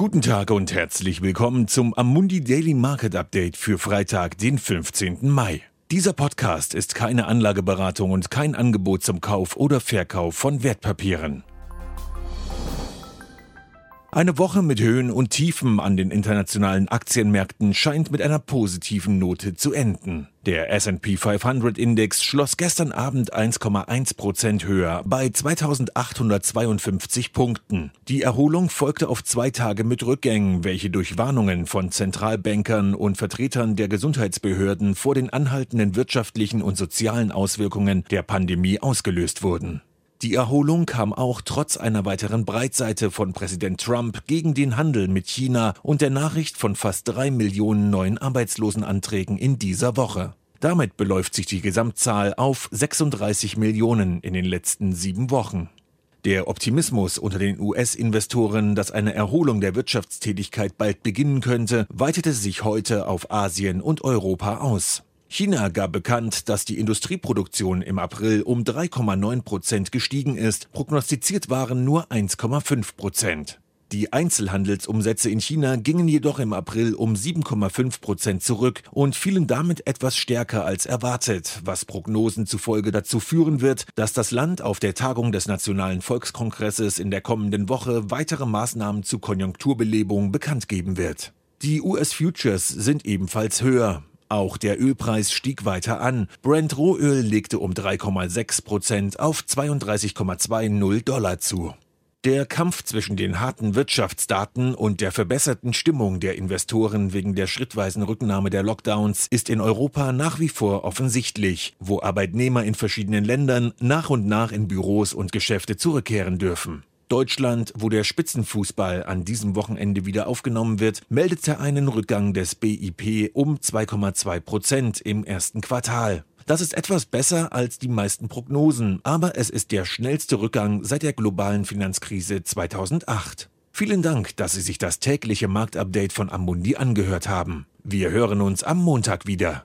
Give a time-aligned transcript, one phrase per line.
[0.00, 5.28] Guten Tag und herzlich willkommen zum Amundi Daily Market Update für Freitag, den 15.
[5.28, 5.60] Mai.
[5.90, 11.44] Dieser Podcast ist keine Anlageberatung und kein Angebot zum Kauf oder Verkauf von Wertpapieren.
[14.12, 19.54] Eine Woche mit Höhen und Tiefen an den internationalen Aktienmärkten scheint mit einer positiven Note
[19.54, 20.26] zu enden.
[20.46, 27.92] Der S&P 500 Index schloss gestern Abend 1,1 Prozent höher bei 2852 Punkten.
[28.08, 33.76] Die Erholung folgte auf zwei Tage mit Rückgängen, welche durch Warnungen von Zentralbankern und Vertretern
[33.76, 39.82] der Gesundheitsbehörden vor den anhaltenden wirtschaftlichen und sozialen Auswirkungen der Pandemie ausgelöst wurden.
[40.22, 45.28] Die Erholung kam auch trotz einer weiteren Breitseite von Präsident Trump gegen den Handel mit
[45.28, 50.34] China und der Nachricht von fast drei Millionen neuen Arbeitslosenanträgen in dieser Woche.
[50.60, 55.70] Damit beläuft sich die Gesamtzahl auf 36 Millionen in den letzten sieben Wochen.
[56.26, 62.62] Der Optimismus unter den US-Investoren, dass eine Erholung der Wirtschaftstätigkeit bald beginnen könnte, weitete sich
[62.62, 65.02] heute auf Asien und Europa aus.
[65.32, 70.72] China gab bekannt, dass die Industrieproduktion im April um 3,9 Prozent gestiegen ist.
[70.72, 73.60] Prognostiziert waren nur 1,5 Prozent.
[73.92, 79.86] Die Einzelhandelsumsätze in China gingen jedoch im April um 7,5 Prozent zurück und fielen damit
[79.86, 84.94] etwas stärker als erwartet, was Prognosen zufolge dazu führen wird, dass das Land auf der
[84.94, 91.32] Tagung des Nationalen Volkskongresses in der kommenden Woche weitere Maßnahmen zur Konjunkturbelebung bekannt geben wird.
[91.62, 94.02] Die US Futures sind ebenfalls höher.
[94.30, 96.28] Auch der Ölpreis stieg weiter an.
[96.40, 101.74] Brent Rohöl legte um 3,6 Prozent auf 32,20 Dollar zu.
[102.24, 108.04] Der Kampf zwischen den harten Wirtschaftsdaten und der verbesserten Stimmung der Investoren wegen der schrittweisen
[108.04, 113.72] Rücknahme der Lockdowns ist in Europa nach wie vor offensichtlich, wo Arbeitnehmer in verschiedenen Ländern
[113.80, 116.84] nach und nach in Büros und Geschäfte zurückkehren dürfen.
[117.10, 123.32] Deutschland, wo der Spitzenfußball an diesem Wochenende wieder aufgenommen wird, meldete einen Rückgang des BIP
[123.34, 126.24] um 2,2 Prozent im ersten Quartal.
[126.46, 131.02] Das ist etwas besser als die meisten Prognosen, aber es ist der schnellste Rückgang seit
[131.02, 133.50] der globalen Finanzkrise 2008.
[133.72, 137.66] Vielen Dank, dass Sie sich das tägliche Marktupdate von Amundi angehört haben.
[137.82, 139.64] Wir hören uns am Montag wieder.